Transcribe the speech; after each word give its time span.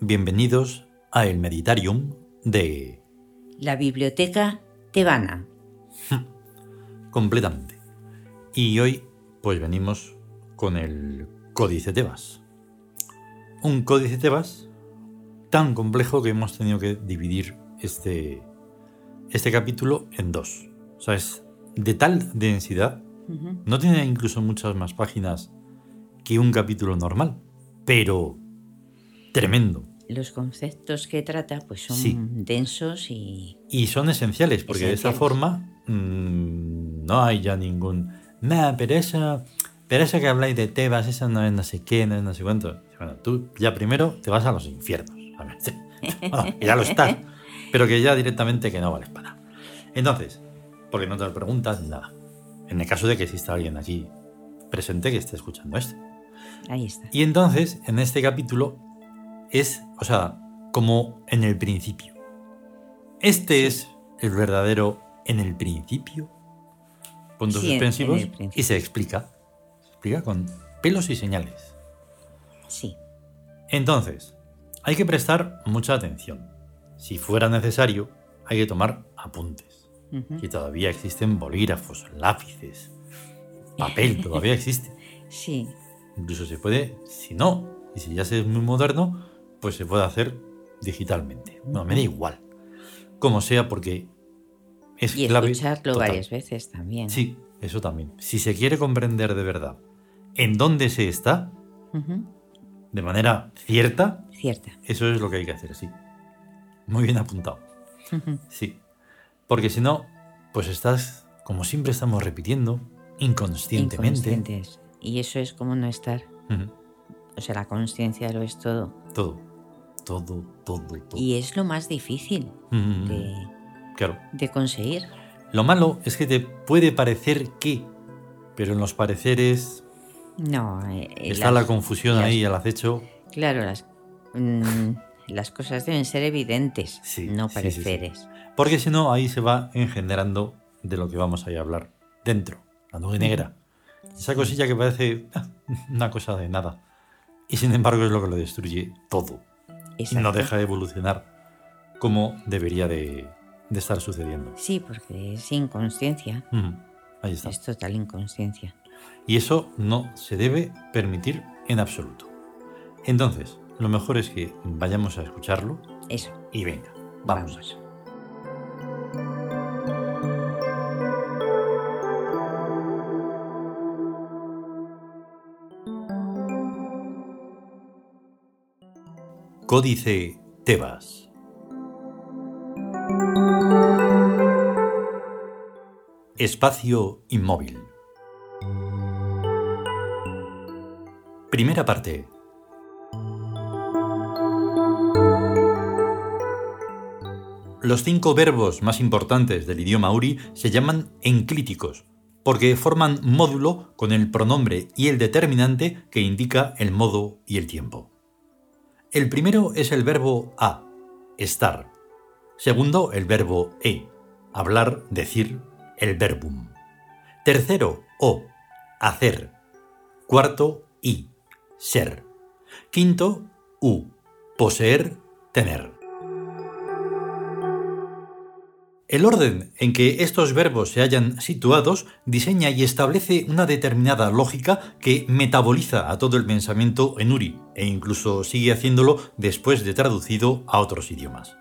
bienvenidos 0.00 0.86
a 1.10 1.24
el 1.24 1.38
Meditarium 1.38 2.10
de... 2.44 3.00
La 3.58 3.74
biblioteca 3.74 4.60
tebana. 4.92 5.46
completamente. 7.10 7.78
Y 8.52 8.78
hoy 8.80 9.04
pues 9.40 9.60
venimos 9.60 10.14
con 10.56 10.76
el 10.76 11.26
Códice 11.54 11.94
Tebas. 11.94 12.42
Un 13.62 13.80
Códice 13.80 14.18
Tebas 14.18 14.68
tan 15.48 15.72
complejo 15.72 16.22
que 16.22 16.28
hemos 16.28 16.58
tenido 16.58 16.78
que 16.78 16.94
dividir 16.94 17.56
este, 17.80 18.42
este 19.30 19.50
capítulo 19.50 20.06
en 20.18 20.32
dos. 20.32 20.68
O 20.98 21.00
sea, 21.00 21.14
es 21.14 21.44
de 21.76 21.94
tal 21.94 22.38
densidad, 22.38 23.02
no 23.64 23.78
tiene 23.78 24.04
incluso 24.04 24.42
muchas 24.42 24.74
más 24.74 24.92
páginas 24.92 25.50
que 26.24 26.38
un 26.38 26.52
capítulo 26.52 26.94
normal, 26.94 27.38
pero 27.86 28.36
tremendo. 29.32 29.84
Los 30.08 30.30
conceptos 30.32 31.06
que 31.06 31.22
trata 31.22 31.60
pues 31.68 31.82
son 31.86 31.96
Sí. 31.96 32.16
densos 32.18 33.10
y 33.10 33.58
Y 33.68 33.88
son 33.88 34.08
esenciales, 34.08 34.64
porque 34.64 34.86
de 34.86 34.92
Esenciales. 34.94 35.18
forma 35.18 35.68
mm, 35.86 37.04
no 37.06 37.22
hay 37.22 37.40
ya 37.42 37.56
ningún. 37.56 38.12
Nah, 38.40 38.72
pero 38.76 38.94
eso, 38.94 39.44
pero 39.86 40.04
eso 40.04 40.18
que 40.20 40.28
habláis 40.28 40.56
de 40.56 40.68
Tebas, 40.68 41.06
eso 41.08 41.28
no 41.28 41.44
es 41.44 41.52
no 41.52 41.62
sé 41.62 41.82
qué, 41.82 42.06
no 42.06 42.14
es 42.16 42.22
no 42.22 42.32
sé 42.34 42.42
cuánto. 42.42 42.80
Bueno, 42.98 43.14
tú 43.16 43.48
ya 43.58 43.74
primero 43.74 44.18
te 44.22 44.30
vas 44.30 44.46
a 44.46 44.52
los 44.52 44.66
infiernos. 44.66 45.14
Sí. 45.58 45.72
Bueno, 46.30 46.54
que 46.60 46.66
ya 46.66 46.74
lo 46.76 46.82
estás, 46.82 47.16
pero 47.72 47.86
que 47.86 48.00
ya 48.00 48.14
directamente 48.14 48.70
que 48.72 48.80
no 48.80 48.90
vales 48.92 49.08
para 49.10 49.30
nada. 49.34 49.42
Entonces, 49.94 50.40
porque 50.90 51.06
no 51.06 51.16
te 51.16 51.24
lo 51.24 51.34
preguntas 51.34 51.82
nada. 51.82 52.12
En 52.68 52.80
el 52.80 52.86
caso 52.86 53.06
de 53.06 53.16
que 53.16 53.24
exista 53.24 53.52
alguien 53.54 53.76
aquí 53.76 54.06
presente 54.70 55.10
que 55.10 55.16
esté 55.16 55.36
escuchando 55.36 55.76
esto. 55.76 55.96
ahí 56.68 56.86
está. 56.86 57.08
Y 57.12 57.22
entonces, 57.22 57.80
en 57.86 57.98
este 57.98 58.20
capítulo, 58.22 58.78
es, 59.50 59.82
o 60.00 60.04
sea, 60.04 60.38
como 60.72 61.24
en 61.28 61.44
el 61.44 61.56
principio. 61.58 62.14
Este 63.20 63.66
es 63.66 63.88
el 64.20 64.30
verdadero 64.30 65.00
en 65.24 65.40
el 65.40 65.56
principio. 65.56 66.30
Puntos 67.38 67.60
Sí, 67.62 67.70
suspensivos. 67.70 68.18
principio. 68.18 68.50
y 68.54 68.62
se 68.62 68.76
explica. 68.76 69.30
Se 69.82 69.88
explica 69.88 70.22
con 70.22 70.46
pelos 70.82 71.08
y 71.10 71.16
señales. 71.16 71.74
Sí. 72.68 72.96
Entonces, 73.68 74.34
hay 74.82 74.96
que 74.96 75.06
prestar 75.06 75.62
mucha 75.66 75.94
atención. 75.94 76.48
Si 76.96 77.18
fuera 77.18 77.48
necesario, 77.48 78.08
hay 78.46 78.58
que 78.58 78.66
tomar 78.66 79.04
apuntes. 79.16 79.88
Ujú. 80.12 80.38
Y 80.42 80.48
todavía 80.48 80.90
existen 80.90 81.38
bolígrafos, 81.38 82.06
lápices, 82.16 82.90
papel, 83.76 84.20
todavía 84.22 84.54
existe. 84.54 84.90
Sí. 85.28 85.68
Incluso 86.16 86.46
se 86.46 86.58
puede, 86.58 86.96
si 87.06 87.34
no, 87.34 87.68
y 87.94 88.00
si 88.00 88.14
ya 88.14 88.24
se 88.24 88.40
es 88.40 88.46
muy 88.46 88.62
moderno, 88.62 89.27
pues 89.60 89.76
se 89.76 89.86
puede 89.86 90.04
hacer 90.04 90.36
digitalmente. 90.82 91.60
No, 91.66 91.84
me 91.84 91.94
da 91.94 92.00
igual. 92.00 92.40
Como 93.18 93.40
sea, 93.40 93.68
porque 93.68 94.06
es 94.96 95.16
Y 95.16 95.26
clave. 95.28 95.50
escucharlo 95.50 95.92
total. 95.94 96.08
varias 96.08 96.30
veces 96.30 96.70
también. 96.70 97.10
Sí, 97.10 97.36
eso 97.60 97.80
también. 97.80 98.12
Si 98.18 98.38
se 98.38 98.54
quiere 98.54 98.78
comprender 98.78 99.34
de 99.34 99.42
verdad 99.42 99.76
en 100.34 100.56
dónde 100.56 100.88
se 100.90 101.08
está, 101.08 101.50
de 102.92 103.02
manera 103.02 103.50
cierta, 103.56 104.24
Cierta. 104.30 104.70
eso 104.84 105.08
es 105.10 105.20
lo 105.20 105.28
que 105.30 105.36
hay 105.38 105.44
que 105.46 105.52
hacer, 105.52 105.74
sí. 105.74 105.88
Muy 106.86 107.02
bien 107.04 107.18
apuntado. 107.18 107.58
Sí. 108.48 108.78
Porque 109.48 109.68
si 109.70 109.80
no, 109.80 110.06
pues 110.52 110.68
estás, 110.68 111.26
como 111.44 111.64
siempre 111.64 111.90
estamos 111.92 112.22
repitiendo, 112.22 112.80
inconscientemente. 113.18 114.30
Inconscientes. 114.30 114.80
Y 115.00 115.18
eso 115.18 115.38
es 115.40 115.52
como 115.52 115.74
no 115.74 115.88
estar. 115.88 116.22
O 117.36 117.40
sea, 117.40 117.54
la 117.56 117.64
conciencia 117.66 118.32
lo 118.32 118.42
es 118.42 118.58
todo. 118.58 118.94
Todo. 119.14 119.40
Todo, 120.08 120.42
todo, 120.64 120.80
todo. 120.86 121.20
Y 121.20 121.34
es 121.36 121.54
lo 121.54 121.64
más 121.64 121.86
difícil 121.88 122.50
Mm, 122.70 123.04
de, 123.08 123.34
Claro. 123.96 124.16
de 124.32 124.48
conseguir. 124.50 125.02
Lo 125.52 125.64
malo 125.64 125.98
es 126.04 126.16
que 126.16 126.26
te 126.26 126.40
puede 126.40 126.92
parecer 126.92 127.50
que, 127.60 127.84
pero 128.56 128.72
en 128.72 128.78
los 128.80 128.94
pareceres 128.94 129.84
No. 130.38 130.80
eh, 130.90 131.08
eh, 131.16 131.30
está 131.32 131.50
las- 131.50 131.62
la 131.62 131.66
confusión 131.66 132.16
las- 132.16 132.24
ahí 132.24 132.42
al 132.44 132.54
acecho. 132.54 133.02
Claro, 133.32 133.64
las, 133.64 133.84
mm, 134.34 134.92
las 135.28 135.50
cosas 135.50 135.84
deben 135.84 136.04
ser 136.06 136.22
evidentes, 136.22 137.00
Sí, 137.02 137.26
no 137.28 137.48
sí, 137.50 137.54
sí, 137.60 137.70
sí. 137.70 137.80
pareceres. 137.82 138.28
Porque 138.56 138.78
si 138.78 138.88
no, 138.90 139.12
ahí 139.12 139.28
se 139.28 139.40
va 139.42 139.70
engendrando 139.74 140.54
de 140.82 140.96
lo 140.96 141.08
que 141.10 141.16
vamos 141.18 141.46
a 141.46 141.50
ir 141.50 141.58
a 141.58 141.60
hablar 141.60 141.90
dentro, 142.24 142.62
la 142.92 142.98
nube 142.98 143.18
negra. 143.18 143.54
Esa 144.16 144.34
cosilla 144.34 144.66
que 144.66 144.74
parece 144.74 145.26
ah, 145.34 145.48
una 145.90 146.10
cosa 146.10 146.34
de 146.36 146.48
nada. 146.48 146.82
Y 147.48 147.56
sin 147.58 147.74
embargo 147.74 148.04
es 148.04 148.10
lo 148.10 148.22
que 148.22 148.28
lo 148.28 148.36
destruye 148.36 148.92
todo. 149.10 149.40
Y 149.98 150.04
no 150.14 150.20
Exacto. 150.20 150.32
deja 150.38 150.56
de 150.56 150.62
evolucionar 150.62 151.24
como 151.98 152.40
debería 152.46 152.86
de, 152.88 153.28
de 153.68 153.78
estar 153.78 154.00
sucediendo. 154.00 154.52
Sí, 154.56 154.80
porque 154.80 155.34
es 155.34 155.52
inconsciencia. 155.52 156.44
Ahí 157.22 157.32
está. 157.32 157.50
Es 157.50 157.60
total 157.60 157.94
inconsciencia. 157.94 158.74
Y 159.26 159.36
eso 159.36 159.70
no 159.76 160.10
se 160.16 160.36
debe 160.36 160.72
permitir 160.92 161.42
en 161.68 161.80
absoluto. 161.80 162.28
Entonces, 163.04 163.58
lo 163.78 163.88
mejor 163.88 164.16
es 164.18 164.30
que 164.30 164.52
vayamos 164.64 165.18
a 165.18 165.22
escucharlo 165.22 165.80
Eso. 166.08 166.30
y 166.52 166.64
venga, 166.64 166.90
vamos. 167.24 167.52
Vamos. 167.52 167.78
Códice 179.68 180.40
Tebas. 180.64 181.28
Espacio 186.38 187.22
inmóvil. 187.28 187.78
Primera 191.50 191.84
parte. 191.84 192.26
Los 197.82 198.04
cinco 198.04 198.32
verbos 198.32 198.80
más 198.80 199.00
importantes 199.00 199.66
del 199.66 199.80
idioma 199.80 200.10
uri 200.10 200.38
se 200.54 200.70
llaman 200.70 201.10
enclíticos, 201.20 202.06
porque 202.42 202.74
forman 202.74 203.20
módulo 203.22 203.92
con 203.96 204.12
el 204.12 204.30
pronombre 204.30 204.88
y 204.96 205.08
el 205.08 205.18
determinante 205.18 206.04
que 206.10 206.22
indica 206.22 206.72
el 206.78 206.90
modo 206.90 207.42
y 207.44 207.58
el 207.58 207.66
tiempo. 207.66 208.07
El 209.10 209.30
primero 209.30 209.72
es 209.74 209.90
el 209.90 210.04
verbo 210.04 210.52
a, 210.58 210.84
estar. 211.38 211.90
Segundo, 212.58 213.12
el 213.12 213.24
verbo 213.24 213.70
e, 213.82 214.06
hablar, 214.52 215.04
decir, 215.08 215.62
el 215.96 216.18
verbum. 216.18 216.68
Tercero, 217.42 218.04
o, 218.20 218.44
hacer. 219.00 219.50
Cuarto, 220.26 220.84
i, 221.00 221.30
ser. 221.78 222.24
Quinto, 222.90 223.46
u, 223.80 224.10
poseer, 224.58 225.16
tener. 225.52 225.97
El 229.08 229.24
orden 229.24 229.72
en 229.78 229.94
que 229.94 230.22
estos 230.22 230.52
verbos 230.52 230.90
se 230.90 231.00
hallan 231.00 231.40
situados 231.40 232.04
diseña 232.26 232.68
y 232.68 232.84
establece 232.84 233.46
una 233.48 233.64
determinada 233.64 234.30
lógica 234.30 234.96
que 235.00 235.24
metaboliza 235.28 236.10
a 236.10 236.18
todo 236.18 236.36
el 236.36 236.44
pensamiento 236.44 237.16
en 237.18 237.32
Uri 237.32 237.58
e 237.74 237.86
incluso 237.86 238.44
sigue 238.44 238.70
haciéndolo 238.70 239.18
después 239.38 239.82
de 239.82 239.94
traducido 239.94 240.62
a 240.66 240.80
otros 240.80 241.10
idiomas. 241.10 241.56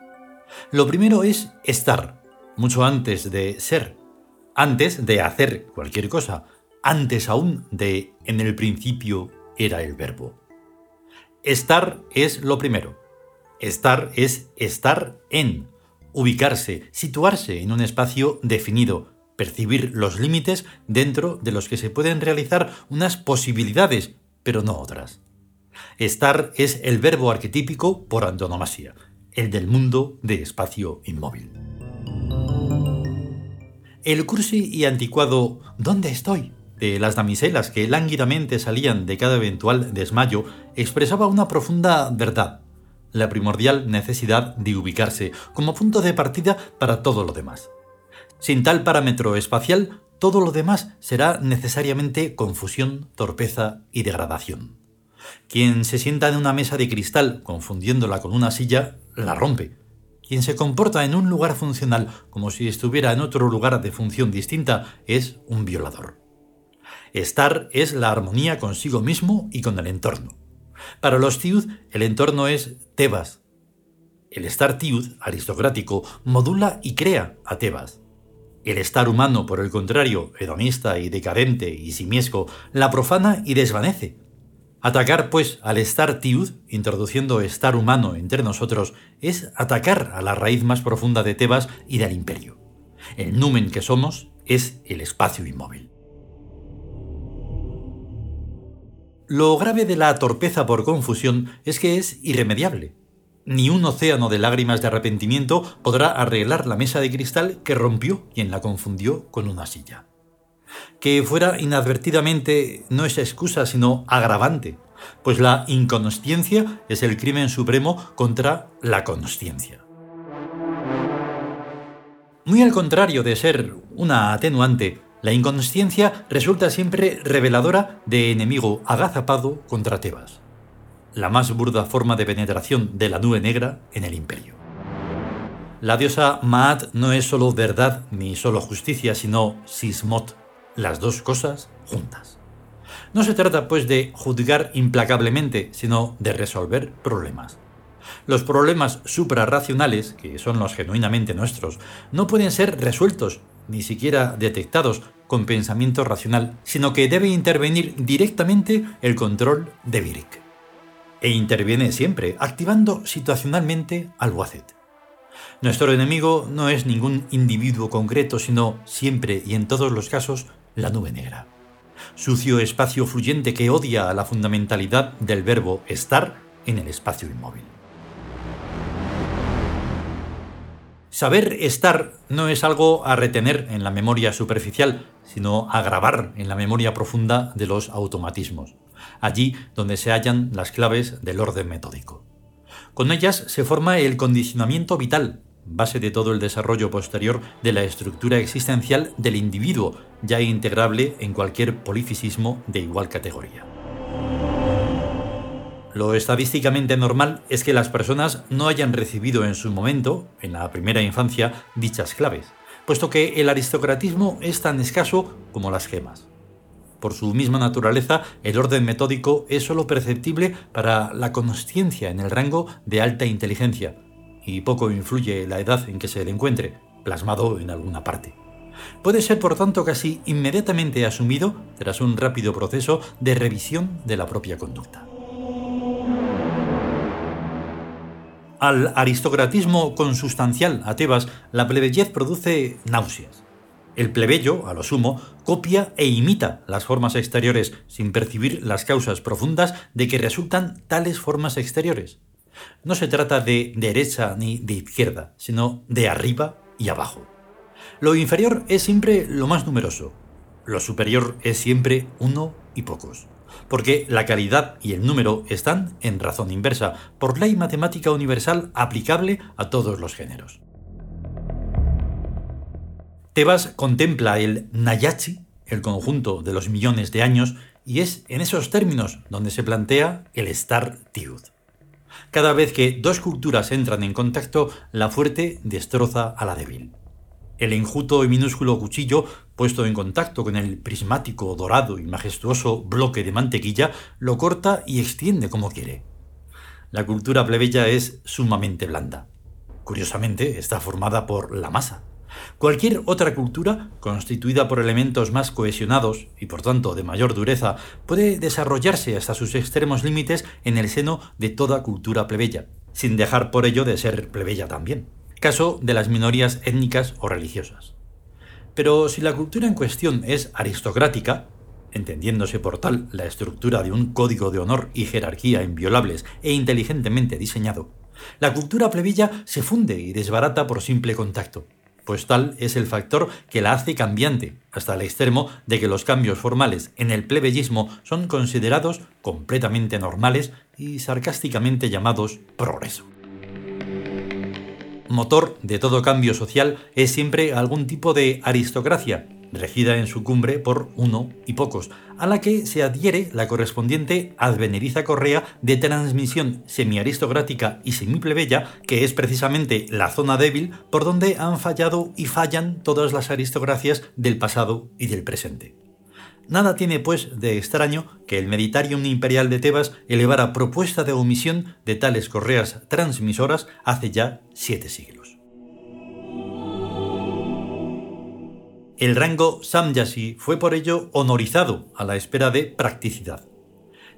Lo 0.72 0.88
primero 0.88 1.24
es 1.24 1.54
estar, 1.64 2.22
mucho 2.58 2.84
antes 2.84 3.32
de 3.32 3.62
ser, 3.62 3.96
antes 4.54 5.06
de 5.06 5.22
hacer 5.22 5.68
cualquier 5.68 6.10
cosa, 6.10 6.44
antes 6.84 7.30
aún 7.30 7.66
de 7.72 8.14
en 8.26 8.42
el 8.42 8.56
principio 8.56 9.32
era 9.58 9.84
el 9.84 9.94
verbo. 9.96 10.38
Estar 11.44 12.02
es 12.14 12.42
lo 12.42 12.58
primero. 12.58 13.00
Estar 13.62 14.12
es 14.16 14.50
estar 14.58 15.18
en, 15.30 15.70
ubicarse, 16.18 16.90
situarse 16.92 17.62
en 17.62 17.72
un 17.72 17.80
espacio 17.80 18.40
definido, 18.42 19.14
percibir 19.36 19.92
los 19.94 20.20
límites 20.20 20.66
dentro 20.88 21.38
de 21.44 21.52
los 21.52 21.70
que 21.70 21.78
se 21.78 21.92
pueden 21.92 22.22
realizar 22.22 22.74
unas 22.90 23.18
posibilidades, 23.18 24.16
pero 24.42 24.64
no 24.64 24.80
otras. 24.80 25.22
Estar 26.00 26.54
es 26.56 26.82
el 26.84 26.98
verbo 26.98 27.30
arquetípico 27.30 28.08
por 28.08 28.26
antonomasia, 28.26 28.96
el 29.32 29.52
del 29.52 29.68
mundo 29.68 30.18
de 30.24 30.42
espacio 30.42 31.02
inmóvil. 31.06 31.52
El 34.04 34.26
cursi 34.26 34.66
y 34.74 34.86
anticuado 34.86 35.60
¿Dónde 35.78 36.10
estoy? 36.10 36.52
de 36.80 37.00
las 37.00 37.16
damiselas 37.16 37.70
que 37.70 37.88
lánguidamente 37.88 38.58
salían 38.58 39.06
de 39.06 39.18
cada 39.18 39.36
eventual 39.36 39.94
desmayo 39.94 40.46
expresaba 40.76 41.28
una 41.28 41.48
profunda 41.48 42.10
verdad, 42.12 42.62
la 43.18 43.30
primordial 43.30 43.90
necesidad 43.90 44.56
de 44.58 44.76
ubicarse 44.76 45.32
como 45.54 45.74
punto 45.74 46.02
de 46.02 46.14
partida 46.14 46.58
para 46.80 47.04
todo 47.04 47.24
lo 47.24 47.34
demás. 47.34 47.70
Sin 48.40 48.64
tal 48.64 48.84
parámetro 48.84 49.36
espacial, 49.36 50.02
todo 50.20 50.42
lo 50.42 50.52
demás 50.52 50.90
será 51.00 51.40
necesariamente 51.42 52.36
confusión, 52.36 53.10
torpeza 53.16 53.82
y 53.92 54.04
degradación. 54.04 54.78
Quien 55.48 55.86
se 55.86 55.98
sienta 55.98 56.30
en 56.30 56.36
una 56.36 56.54
mesa 56.54 56.78
de 56.78 56.90
cristal 56.90 57.44
confundiéndola 57.44 58.22
con 58.22 58.34
una 58.34 58.52
silla, 58.52 58.98
la 59.16 59.36
rompe. 59.36 59.78
Quien 60.28 60.44
se 60.44 60.56
comporta 60.56 61.06
en 61.06 61.16
un 61.16 61.30
lugar 61.30 61.56
funcional 61.56 62.10
como 62.30 62.52
si 62.52 62.68
estuviera 62.68 63.14
en 63.14 63.22
otro 63.22 63.50
lugar 63.50 63.82
de 63.82 63.92
función 63.92 64.32
distinta 64.32 64.96
es 65.06 65.38
un 65.48 65.66
violador. 65.66 66.20
Estar 67.14 67.70
es 67.72 67.94
la 67.94 68.12
armonía 68.12 68.60
consigo 68.60 69.02
mismo 69.02 69.50
y 69.52 69.62
con 69.62 69.80
el 69.80 69.88
entorno. 69.88 70.47
Para 71.00 71.20
los 71.20 71.40
tiud, 71.40 71.68
el 71.92 72.02
entorno 72.02 72.48
es 72.48 72.76
Tebas. 72.96 73.42
El 74.30 74.46
estar 74.46 74.78
tiud 74.78 75.14
aristocrático 75.20 76.04
modula 76.24 76.80
y 76.84 76.96
crea 76.96 77.38
a 77.46 77.58
Tebas. 77.58 78.02
El 78.64 78.78
estar 78.78 79.08
humano, 79.08 79.46
por 79.46 79.60
el 79.60 79.70
contrario, 79.70 80.34
hedonista 80.40 81.00
y 81.00 81.10
decadente 81.10 81.70
y 81.70 81.94
simiesco, 81.94 82.48
la 82.74 82.92
profana 82.92 83.42
y 83.46 83.54
desvanece. 83.54 84.18
Atacar, 84.82 85.30
pues, 85.30 85.60
al 85.64 85.78
estar 85.78 86.20
tiud, 86.20 86.52
introduciendo 86.68 87.42
estar 87.42 87.76
humano 87.76 88.16
entre 88.16 88.44
nosotros, 88.44 88.94
es 89.22 89.52
atacar 89.56 90.12
a 90.14 90.22
la 90.22 90.36
raíz 90.36 90.64
más 90.64 90.82
profunda 90.82 91.24
de 91.24 91.34
Tebas 91.34 91.70
y 91.88 91.98
del 91.98 92.12
imperio. 92.12 92.58
El 93.16 93.40
numen 93.40 93.72
que 93.72 93.82
somos 93.82 94.30
es 94.46 94.82
el 94.86 95.02
espacio 95.02 95.46
inmóvil. 95.46 95.97
Lo 99.30 99.58
grave 99.58 99.84
de 99.84 99.98
la 99.98 100.18
torpeza 100.20 100.66
por 100.66 100.86
confusión 100.86 101.52
es 101.66 101.82
que 101.82 101.98
es 101.98 102.20
irremediable. 102.24 102.94
Ni 103.46 103.70
un 103.70 103.84
océano 103.84 104.30
de 104.30 104.40
lágrimas 104.40 104.82
de 104.82 104.88
arrepentimiento 104.88 105.64
podrá 105.82 106.08
arreglar 106.12 106.66
la 106.66 106.78
mesa 106.78 107.02
de 107.02 107.12
cristal 107.12 107.60
que 107.64 107.76
rompió 107.76 108.30
quien 108.34 108.52
la 108.52 108.62
confundió 108.62 109.30
con 109.30 109.50
una 109.50 109.66
silla. 109.66 110.06
Que 111.02 111.24
fuera 111.24 111.60
inadvertidamente 111.60 112.86
no 112.90 113.04
es 113.04 113.18
excusa 113.18 113.66
sino 113.66 114.06
agravante, 114.08 114.78
pues 115.24 115.40
la 115.40 115.66
inconsciencia 115.68 116.82
es 116.88 117.04
el 117.04 117.18
crimen 117.18 117.50
supremo 117.50 118.14
contra 118.16 118.70
la 118.82 119.04
consciencia. 119.04 119.84
Muy 122.46 122.62
al 122.62 122.72
contrario 122.72 123.24
de 123.24 123.36
ser 123.36 123.76
una 123.92 124.32
atenuante, 124.32 125.02
la 125.22 125.34
inconsciencia 125.34 126.26
resulta 126.30 126.70
siempre 126.70 127.20
reveladora 127.24 128.02
de 128.06 128.32
enemigo 128.32 128.82
agazapado 128.86 129.62
contra 129.68 130.00
Tebas, 130.00 130.40
la 131.14 131.30
más 131.30 131.52
burda 131.52 131.86
forma 131.86 132.16
de 132.16 132.26
penetración 132.26 132.98
de 132.98 133.10
la 133.10 133.20
nube 133.20 133.42
negra 133.42 133.80
en 133.94 134.04
el 134.04 134.14
imperio. 134.14 134.56
La 135.82 135.98
diosa 135.98 136.40
Maat 136.42 136.94
no 136.94 137.12
es 137.14 137.26
solo 137.26 137.52
verdad 137.52 138.06
ni 138.12 138.36
solo 138.36 138.62
justicia, 138.62 139.16
sino 139.16 139.62
sismot, 139.66 140.36
las 140.76 141.00
dos 141.00 141.22
cosas 141.22 141.70
juntas. 141.88 142.38
No 143.14 143.24
se 143.24 143.34
trata 143.34 143.68
pues 143.68 143.88
de 143.88 144.12
juzgar 144.14 144.72
implacablemente, 144.74 145.70
sino 145.72 146.16
de 146.20 146.34
resolver 146.34 146.92
problemas. 146.92 147.58
Los 148.26 148.44
problemas 148.44 149.00
suprarracionales, 149.06 150.14
que 150.14 150.40
son 150.40 150.60
los 150.60 150.74
genuinamente 150.74 151.34
nuestros, 151.34 151.80
no 152.12 152.28
pueden 152.28 152.52
ser 152.52 152.80
resueltos 152.80 153.42
ni 153.68 153.82
siquiera 153.82 154.36
detectados 154.38 155.02
con 155.28 155.46
pensamiento 155.46 156.04
racional, 156.04 156.58
sino 156.64 156.94
que 156.94 157.08
debe 157.08 157.28
intervenir 157.28 157.96
directamente 157.98 158.86
el 159.02 159.16
control 159.16 159.72
de 159.84 160.02
Virik. 160.02 160.42
E 161.22 161.30
interviene 161.30 161.92
siempre, 161.92 162.36
activando 162.40 163.06
situacionalmente 163.06 164.10
al 164.18 164.32
Wacet. 164.32 164.76
Nuestro 165.62 165.92
enemigo 165.92 166.48
no 166.52 166.70
es 166.70 166.86
ningún 166.86 167.26
individuo 167.32 167.90
concreto, 167.90 168.40
sino 168.40 168.80
siempre 168.86 169.42
y 169.46 169.56
en 169.56 169.68
todos 169.68 169.92
los 169.92 170.10
casos 170.10 170.48
la 170.76 170.90
nube 170.90 171.12
negra. 171.12 171.48
Sucio 172.16 172.60
espacio 172.60 173.08
fluyente 173.08 173.54
que 173.54 173.70
odia 173.70 174.10
a 174.10 174.14
la 174.14 174.26
fundamentalidad 174.26 175.14
del 175.20 175.44
verbo 175.44 175.82
estar 175.88 176.38
en 176.66 176.78
el 176.78 176.88
espacio 176.88 177.28
inmóvil. 177.28 177.64
Saber 181.18 181.54
estar 181.62 182.14
no 182.30 182.48
es 182.48 182.64
algo 182.64 183.04
a 183.08 183.16
retener 183.16 183.70
en 183.72 183.84
la 183.84 183.90
memoria 183.90 184.34
superficial, 184.34 185.08
sino 185.24 185.68
a 185.72 185.82
grabar 185.82 186.32
en 186.36 186.48
la 186.48 186.56
memoria 186.56 186.94
profunda 186.94 187.54
de 187.56 187.66
los 187.66 187.90
automatismos, 187.90 188.76
allí 189.20 189.56
donde 189.74 189.98
se 189.98 190.12
hallan 190.12 190.52
las 190.54 190.72
claves 190.72 191.24
del 191.24 191.40
orden 191.40 191.70
metódico. 191.70 192.24
Con 192.94 193.12
ellas 193.12 193.46
se 193.48 193.64
forma 193.64 193.98
el 193.98 194.16
condicionamiento 194.16 194.96
vital, 194.96 195.42
base 195.66 196.00
de 196.00 196.12
todo 196.12 196.34
el 196.34 196.40
desarrollo 196.40 196.92
posterior 196.92 197.42
de 197.64 197.72
la 197.74 197.82
estructura 197.82 198.38
existencial 198.38 199.16
del 199.18 199.38
individuo, 199.38 199.98
ya 200.22 200.40
integrable 200.40 201.16
en 201.20 201.34
cualquier 201.34 201.84
polifisismo 201.84 202.62
de 202.68 202.82
igual 202.82 203.10
categoría. 203.10 203.66
Lo 205.98 206.14
estadísticamente 206.14 206.96
normal 206.96 207.42
es 207.50 207.64
que 207.64 207.74
las 207.74 207.90
personas 207.90 208.44
no 208.52 208.68
hayan 208.68 208.94
recibido 208.94 209.46
en 209.46 209.56
su 209.56 209.72
momento, 209.72 210.28
en 210.42 210.52
la 210.52 210.70
primera 210.70 211.02
infancia, 211.02 211.66
dichas 211.74 212.14
claves, 212.14 212.46
puesto 212.86 213.10
que 213.10 213.42
el 213.42 213.50
aristocratismo 213.50 214.38
es 214.40 214.62
tan 214.62 214.80
escaso 214.80 215.34
como 215.52 215.72
las 215.72 215.88
gemas. 215.88 216.28
Por 217.00 217.16
su 217.16 217.34
misma 217.34 217.58
naturaleza, 217.58 218.22
el 218.44 218.60
orden 218.60 218.86
metódico 218.86 219.48
es 219.50 219.64
sólo 219.64 219.88
perceptible 219.88 220.56
para 220.72 221.16
la 221.16 221.32
consciencia 221.32 222.12
en 222.12 222.20
el 222.20 222.30
rango 222.30 222.68
de 222.86 223.02
alta 223.02 223.26
inteligencia, 223.26 223.96
y 224.46 224.62
poco 224.62 224.92
influye 224.92 225.48
la 225.48 225.60
edad 225.60 225.90
en 225.90 225.98
que 225.98 226.08
se 226.08 226.24
le 226.24 226.30
encuentre, 226.30 226.78
plasmado 227.04 227.60
en 227.60 227.72
alguna 227.72 228.04
parte. 228.04 228.36
Puede 229.02 229.24
ser, 229.24 229.40
por 229.40 229.56
tanto, 229.56 229.84
casi 229.84 230.22
inmediatamente 230.28 231.08
asumido 231.08 231.56
tras 231.80 232.02
un 232.02 232.18
rápido 232.18 232.54
proceso 232.54 233.02
de 233.20 233.34
revisión 233.34 234.00
de 234.06 234.18
la 234.18 234.28
propia 234.28 234.60
conducta. 234.60 235.08
Al 238.60 238.92
aristocratismo 238.96 239.94
consustancial 239.94 240.82
a 240.86 240.96
Tebas, 240.96 241.28
la 241.52 241.68
plebeyez 241.68 242.10
produce 242.10 242.78
náuseas. 242.86 243.44
El 243.96 244.12
plebeyo, 244.12 244.68
a 244.68 244.74
lo 244.74 244.82
sumo, 244.82 245.22
copia 245.44 245.94
e 245.96 246.08
imita 246.08 246.64
las 246.68 246.86
formas 246.86 247.16
exteriores 247.16 247.74
sin 247.88 248.12
percibir 248.12 248.66
las 248.66 248.84
causas 248.84 249.22
profundas 249.22 249.76
de 249.94 250.08
que 250.08 250.18
resultan 250.18 250.82
tales 250.88 251.20
formas 251.20 251.58
exteriores. 251.58 252.20
No 252.84 252.96
se 252.96 253.08
trata 253.08 253.42
de 253.42 253.74
derecha 253.76 254.36
ni 254.38 254.58
de 254.58 254.74
izquierda, 254.74 255.34
sino 255.38 255.84
de 255.88 256.10
arriba 256.10 256.58
y 256.80 256.90
abajo. 256.90 257.28
Lo 258.00 258.16
inferior 258.16 258.64
es 258.70 258.82
siempre 258.82 259.28
lo 259.30 259.46
más 259.46 259.68
numeroso, 259.68 260.14
lo 260.66 260.80
superior 260.80 261.38
es 261.44 261.60
siempre 261.60 262.08
uno 262.20 262.56
y 262.74 262.82
pocos 262.82 263.28
porque 263.68 264.06
la 264.10 264.26
calidad 264.26 264.76
y 264.82 264.94
el 264.94 265.06
número 265.06 265.44
están 265.50 265.98
en 266.02 266.20
razón 266.20 266.52
inversa, 266.52 266.94
por 267.20 267.40
ley 267.40 267.56
matemática 267.56 268.12
universal 268.12 268.72
aplicable 268.74 269.40
a 269.56 269.70
todos 269.70 270.00
los 270.00 270.16
géneros. 270.16 270.62
Tebas 273.34 273.68
contempla 273.76 274.40
el 274.40 274.68
Nayachi, 274.72 275.42
el 275.68 275.82
conjunto 275.82 276.42
de 276.42 276.54
los 276.54 276.70
millones 276.70 277.12
de 277.12 277.22
años, 277.22 277.56
y 277.86 278.00
es 278.00 278.24
en 278.28 278.42
esos 278.42 278.70
términos 278.70 279.20
donde 279.30 279.52
se 279.52 279.64
plantea 279.64 280.26
el 280.34 280.48
Star 280.48 280.98
Tiud. 281.12 281.42
Cada 282.32 282.54
vez 282.54 282.74
que 282.74 282.98
dos 283.02 283.20
culturas 283.20 283.72
entran 283.72 284.04
en 284.04 284.14
contacto, 284.14 284.72
la 284.92 285.10
fuerte 285.10 285.60
destroza 285.64 286.30
a 286.30 286.46
la 286.46 286.56
débil. 286.56 286.92
El 287.58 287.74
enjuto 287.74 288.24
y 288.24 288.28
minúsculo 288.28 288.78
cuchillo, 288.78 289.26
puesto 289.56 289.86
en 289.88 289.96
contacto 289.96 290.44
con 290.44 290.56
el 290.56 290.78
prismático, 290.78 291.56
dorado 291.56 291.98
y 291.98 292.04
majestuoso 292.04 292.84
bloque 292.84 293.24
de 293.24 293.32
mantequilla, 293.32 293.92
lo 294.20 294.38
corta 294.38 294.84
y 294.86 295.00
extiende 295.00 295.50
como 295.50 295.72
quiere. 295.72 296.04
La 296.92 297.08
cultura 297.08 297.46
plebeya 297.48 297.88
es 297.88 298.22
sumamente 298.26 298.86
blanda. 298.86 299.28
Curiosamente, 299.84 300.60
está 300.60 300.80
formada 300.80 301.26
por 301.26 301.56
la 301.56 301.72
masa. 301.72 302.04
Cualquier 302.60 303.02
otra 303.06 303.34
cultura, 303.34 303.90
constituida 304.02 304.68
por 304.68 304.80
elementos 304.80 305.32
más 305.32 305.50
cohesionados 305.50 306.28
y 306.40 306.46
por 306.46 306.62
tanto 306.62 306.94
de 306.94 307.04
mayor 307.04 307.34
dureza, 307.34 307.78
puede 308.06 308.38
desarrollarse 308.38 309.18
hasta 309.18 309.34
sus 309.34 309.56
extremos 309.56 310.04
límites 310.04 310.46
en 310.64 310.78
el 310.78 310.90
seno 310.90 311.22
de 311.40 311.50
toda 311.50 311.82
cultura 311.82 312.28
plebeya, 312.28 312.68
sin 312.94 313.18
dejar 313.18 313.50
por 313.50 313.66
ello 313.66 313.84
de 313.84 313.98
ser 313.98 314.30
plebeya 314.30 314.68
también 314.68 315.08
caso 315.40 315.80
de 315.82 315.94
las 315.94 316.10
minorías 316.10 316.62
étnicas 316.64 317.14
o 317.20 317.30
religiosas. 317.30 317.94
Pero 318.74 319.10
si 319.10 319.22
la 319.22 319.34
cultura 319.34 319.68
en 319.68 319.74
cuestión 319.74 320.24
es 320.26 320.52
aristocrática, 320.54 321.48
entendiéndose 321.92 322.60
por 322.60 322.78
tal 322.78 323.08
la 323.12 323.26
estructura 323.26 323.84
de 323.84 323.92
un 323.92 324.14
código 324.14 324.52
de 324.52 324.60
honor 324.60 324.90
y 324.94 325.06
jerarquía 325.06 325.64
inviolables 325.64 326.26
e 326.44 326.52
inteligentemente 326.52 327.38
diseñado, 327.38 327.90
la 328.40 328.54
cultura 328.54 328.90
plebeya 328.90 329.44
se 329.46 329.62
funde 329.62 330.00
y 330.00 330.14
desbarata 330.14 330.68
por 330.68 330.82
simple 330.82 331.16
contacto, 331.16 331.68
pues 332.06 332.26
tal 332.26 332.56
es 332.60 332.76
el 332.76 332.88
factor 332.88 333.30
que 333.50 333.62
la 333.62 333.74
hace 333.74 333.96
cambiante, 333.96 334.58
hasta 334.72 334.96
el 334.96 335.02
extremo 335.02 335.50
de 335.66 335.80
que 335.80 335.88
los 335.88 336.04
cambios 336.04 336.38
formales 336.38 336.92
en 336.96 337.12
el 337.12 337.26
plebeyismo 337.26 337.90
son 338.04 338.28
considerados 338.28 339.02
completamente 339.22 340.00
normales 340.00 340.52
y 340.78 341.00
sarcásticamente 341.00 341.90
llamados 341.90 342.40
progreso 342.56 343.06
motor 345.10 345.58
de 345.62 345.80
todo 345.80 346.02
cambio 346.02 346.34
social 346.34 346.78
es 346.96 347.12
siempre 347.12 347.54
algún 347.54 347.88
tipo 347.88 348.14
de 348.14 348.42
aristocracia, 348.44 349.28
regida 349.52 349.98
en 349.98 350.08
su 350.08 350.24
cumbre 350.24 350.60
por 350.60 350.90
uno 350.96 351.30
y 351.46 351.54
pocos, 351.54 351.90
a 352.18 352.28
la 352.28 352.42
que 352.42 352.66
se 352.66 352.84
adhiere 352.84 353.30
la 353.34 353.48
correspondiente 353.48 354.34
adveneriza 354.38 355.04
correa 355.04 355.46
de 355.62 355.78
transmisión 355.78 356.64
semiaristocrática 356.68 357.80
y 357.84 357.94
semiplebeya, 357.94 358.72
que 358.88 359.04
es 359.04 359.14
precisamente 359.14 359.86
la 359.90 360.10
zona 360.10 360.38
débil 360.38 360.72
por 360.90 361.06
donde 361.06 361.38
han 361.38 361.60
fallado 361.60 362.14
y 362.16 362.26
fallan 362.26 362.82
todas 362.84 363.14
las 363.14 363.30
aristocracias 363.30 364.04
del 364.16 364.38
pasado 364.38 364.90
y 364.98 365.08
del 365.08 365.24
presente. 365.24 365.87
Nada 366.50 366.76
tiene, 366.76 367.00
pues, 367.00 367.40
de 367.40 367.58
extraño 367.58 368.08
que 368.26 368.38
el 368.38 368.48
Meditarium 368.48 369.06
Imperial 369.06 369.50
de 369.50 369.60
Tebas 369.60 369.94
elevara 370.08 370.54
propuesta 370.54 371.04
de 371.04 371.12
omisión 371.12 371.76
de 371.86 371.96
tales 371.96 372.30
correas 372.30 372.82
transmisoras 372.88 373.68
hace 373.84 374.12
ya 374.12 374.42
siete 374.54 374.88
siglos. 374.88 375.38
El 378.98 379.16
rango 379.16 379.62
Samyasi 379.62 380.38
fue 380.40 380.58
por 380.58 380.74
ello 380.74 381.10
honorizado 381.12 381.92
a 381.96 382.06
la 382.06 382.16
espera 382.16 382.50
de 382.50 382.64
practicidad. 382.64 383.46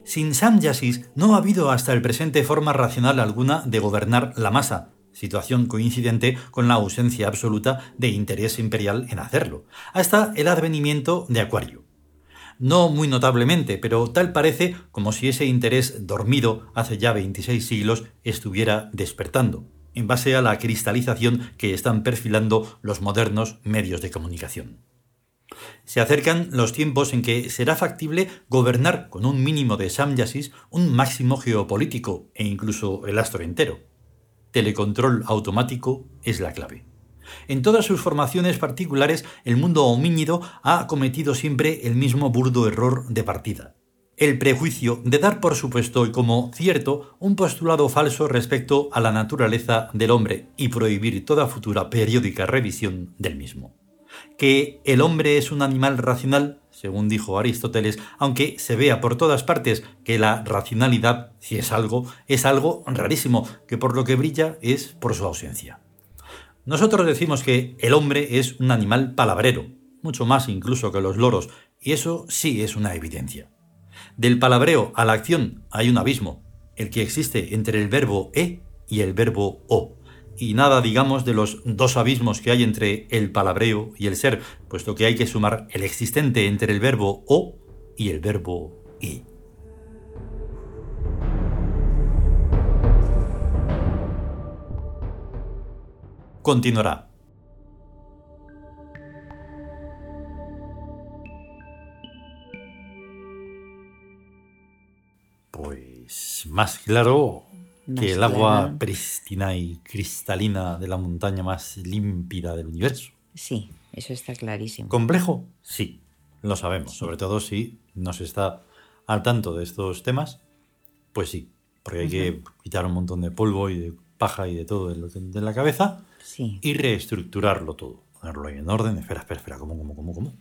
Sin 0.06 0.34
Samyasis 0.34 1.10
no 1.16 1.34
ha 1.34 1.40
habido 1.40 1.72
hasta 1.72 1.94
el 1.94 2.02
presente 2.02 2.44
forma 2.44 2.74
racional 2.74 3.20
alguna 3.20 3.64
de 3.66 3.80
gobernar 3.80 4.34
la 4.38 4.52
masa, 4.52 4.92
situación 5.12 5.66
coincidente 5.66 6.38
con 6.52 6.68
la 6.68 6.76
ausencia 6.76 7.28
absoluta 7.28 7.92
de 7.98 8.08
interés 8.10 8.60
imperial 8.60 9.08
en 9.10 9.20
hacerlo, 9.20 9.66
hasta 9.94 10.32
el 10.36 10.48
advenimiento 10.48 11.26
de 11.28 11.42
Acuario 11.42 11.89
no 12.60 12.90
muy 12.90 13.08
notablemente, 13.08 13.78
pero 13.78 14.12
tal 14.12 14.32
parece 14.32 14.76
como 14.92 15.12
si 15.12 15.30
ese 15.30 15.46
interés 15.46 16.06
dormido 16.06 16.68
hace 16.76 16.98
ya 16.98 17.14
26 17.14 17.66
siglos 17.66 18.04
estuviera 18.24 18.90
despertando, 18.94 19.66
en 19.96 20.08
base 20.08 20.36
a 20.36 20.42
la 20.42 20.60
cristalización 20.60 21.52
que 21.58 21.74
están 21.74 22.04
perfilando 22.04 22.80
los 22.82 23.02
modernos 23.02 23.60
medios 23.64 24.02
de 24.02 24.12
comunicación. 24.12 24.82
Se 25.84 26.00
acercan 26.00 26.50
los 26.52 26.74
tiempos 26.74 27.14
en 27.14 27.24
que 27.24 27.50
será 27.50 27.76
factible 27.76 28.30
gobernar 28.50 29.10
con 29.10 29.26
un 29.26 29.44
mínimo 29.44 29.78
de 29.78 29.90
samyasis 29.90 30.52
un 30.70 30.94
máximo 30.94 31.38
geopolítico 31.38 32.30
e 32.36 32.46
incluso 32.46 33.08
el 33.08 33.18
astro 33.18 33.44
entero. 33.44 33.80
Telecontrol 34.52 35.24
automático 35.26 36.06
es 36.24 36.40
la 36.40 36.54
clave. 36.54 36.89
En 37.48 37.62
todas 37.62 37.86
sus 37.86 38.02
formaciones 38.02 38.58
particulares, 38.58 39.26
el 39.46 39.58
mundo 39.58 39.86
homínido 39.86 40.42
ha 40.64 40.88
cometido 40.88 41.36
siempre 41.36 41.88
el 41.88 41.96
mismo 41.96 42.30
burdo 42.30 42.68
error 42.68 43.08
de 43.10 43.24
partida. 43.24 43.76
El 44.20 44.38
prejuicio 44.38 45.02
de 45.06 45.18
dar 45.18 45.40
por 45.40 45.56
supuesto 45.56 46.06
y 46.06 46.12
como 46.12 46.52
cierto 46.54 47.16
un 47.20 47.38
postulado 47.38 47.88
falso 47.88 48.28
respecto 48.28 48.90
a 48.92 49.00
la 49.00 49.14
naturaleza 49.14 49.88
del 49.94 50.12
hombre 50.12 50.50
y 50.58 50.68
prohibir 50.68 51.24
toda 51.24 51.48
futura 51.48 51.90
periódica 51.90 52.46
revisión 52.46 53.16
del 53.18 53.38
mismo. 53.38 53.80
Que 54.38 54.82
el 54.84 55.00
hombre 55.00 55.38
es 55.38 55.54
un 55.54 55.62
animal 55.62 55.98
racional, 55.98 56.62
según 56.70 57.08
dijo 57.08 57.40
Aristóteles, 57.40 57.98
aunque 58.18 58.58
se 58.60 58.76
vea 58.76 59.00
por 59.00 59.16
todas 59.16 59.44
partes 59.44 59.84
que 60.04 60.20
la 60.20 60.44
racionalidad, 60.44 61.32
si 61.40 61.58
es 61.58 61.72
algo, 61.72 62.06
es 62.28 62.46
algo 62.46 62.84
rarísimo, 62.88 63.48
que 63.68 63.78
por 63.78 63.96
lo 63.96 64.04
que 64.04 64.16
brilla 64.16 64.58
es 64.62 64.88
por 65.00 65.16
su 65.16 65.26
ausencia. 65.26 65.80
Nosotros 66.70 67.08
decimos 67.08 67.42
que 67.42 67.76
el 67.80 67.94
hombre 67.94 68.38
es 68.38 68.60
un 68.60 68.70
animal 68.70 69.16
palabrero, 69.16 69.66
mucho 70.04 70.28
más 70.28 70.48
incluso 70.50 70.92
que 70.92 71.02
los 71.02 71.18
loros, 71.18 71.50
y 71.82 71.94
eso 71.94 72.28
sí 72.30 72.62
es 72.62 72.76
una 72.76 72.94
evidencia. 72.94 73.50
Del 74.18 74.38
palabreo 74.38 74.92
a 74.94 75.04
la 75.04 75.14
acción 75.14 75.64
hay 75.72 75.90
un 75.90 75.98
abismo, 75.98 76.44
el 76.76 76.92
que 76.92 77.02
existe 77.02 77.56
entre 77.56 77.82
el 77.82 77.88
verbo 77.88 78.30
e 78.36 78.62
y 78.88 79.00
el 79.00 79.14
verbo 79.14 79.66
o. 79.68 79.98
Y 80.38 80.54
nada 80.54 80.82
digamos 80.82 81.26
de 81.26 81.34
los 81.34 81.64
dos 81.66 81.98
abismos 81.98 82.40
que 82.40 82.52
hay 82.52 82.62
entre 82.62 83.08
el 83.10 83.32
palabreo 83.32 83.90
y 83.98 84.06
el 84.06 84.16
ser, 84.16 84.40
puesto 84.68 84.94
que 84.94 85.08
hay 85.08 85.16
que 85.16 85.26
sumar 85.26 85.66
el 85.72 85.82
existente 85.82 86.46
entre 86.46 86.72
el 86.72 86.80
verbo 86.80 87.24
o 87.28 87.56
y 87.98 88.10
el 88.10 88.20
verbo 88.20 88.84
i. 89.02 89.24
continuará. 96.50 97.08
Pues 105.52 106.48
más 106.50 106.80
claro 106.80 107.44
que 107.96 108.14
el 108.14 108.24
agua 108.24 108.74
prístina 108.80 109.56
y 109.56 109.76
cristalina 109.84 110.80
de 110.80 110.88
la 110.88 110.98
montaña 110.98 111.44
más 111.44 111.78
límpida 111.78 112.56
del 112.56 112.66
universo. 112.66 113.12
Sí, 113.36 113.70
eso 113.94 114.14
está 114.14 114.34
clarísimo. 114.34 114.90
¿Complejo? 114.90 115.46
Sí, 115.62 116.02
lo 116.42 116.56
sabemos. 116.56 116.98
Sobre 116.98 117.18
todo 117.18 117.40
si 117.40 117.78
nos 117.94 118.22
está 118.22 118.64
al 119.06 119.22
tanto 119.22 119.54
de 119.54 119.66
estos 119.66 120.02
temas, 120.02 120.40
pues 121.14 121.30
sí, 121.30 121.52
porque 121.84 122.00
hay 122.00 122.10
que 122.10 122.42
quitar 122.64 122.88
un 122.88 122.94
montón 122.94 123.22
de 123.22 123.30
polvo 123.30 123.70
y 123.70 123.78
de 123.78 123.94
paja 124.18 124.48
y 124.48 124.56
de 124.56 124.66
todo 124.66 124.92
de 124.92 125.42
la 125.42 125.54
cabeza 125.54 126.06
y 126.38 126.74
reestructurarlo 126.74 127.76
todo, 127.76 128.04
ponerlo 128.20 128.48
ahí 128.48 128.58
en 128.58 128.70
orden. 128.70 128.98
Espera, 128.98 129.22
espera, 129.22 129.40
espera, 129.40 129.58
¿cómo, 129.58 129.78
cómo, 129.78 129.96
cómo, 129.96 130.14
cómo? 130.14 130.34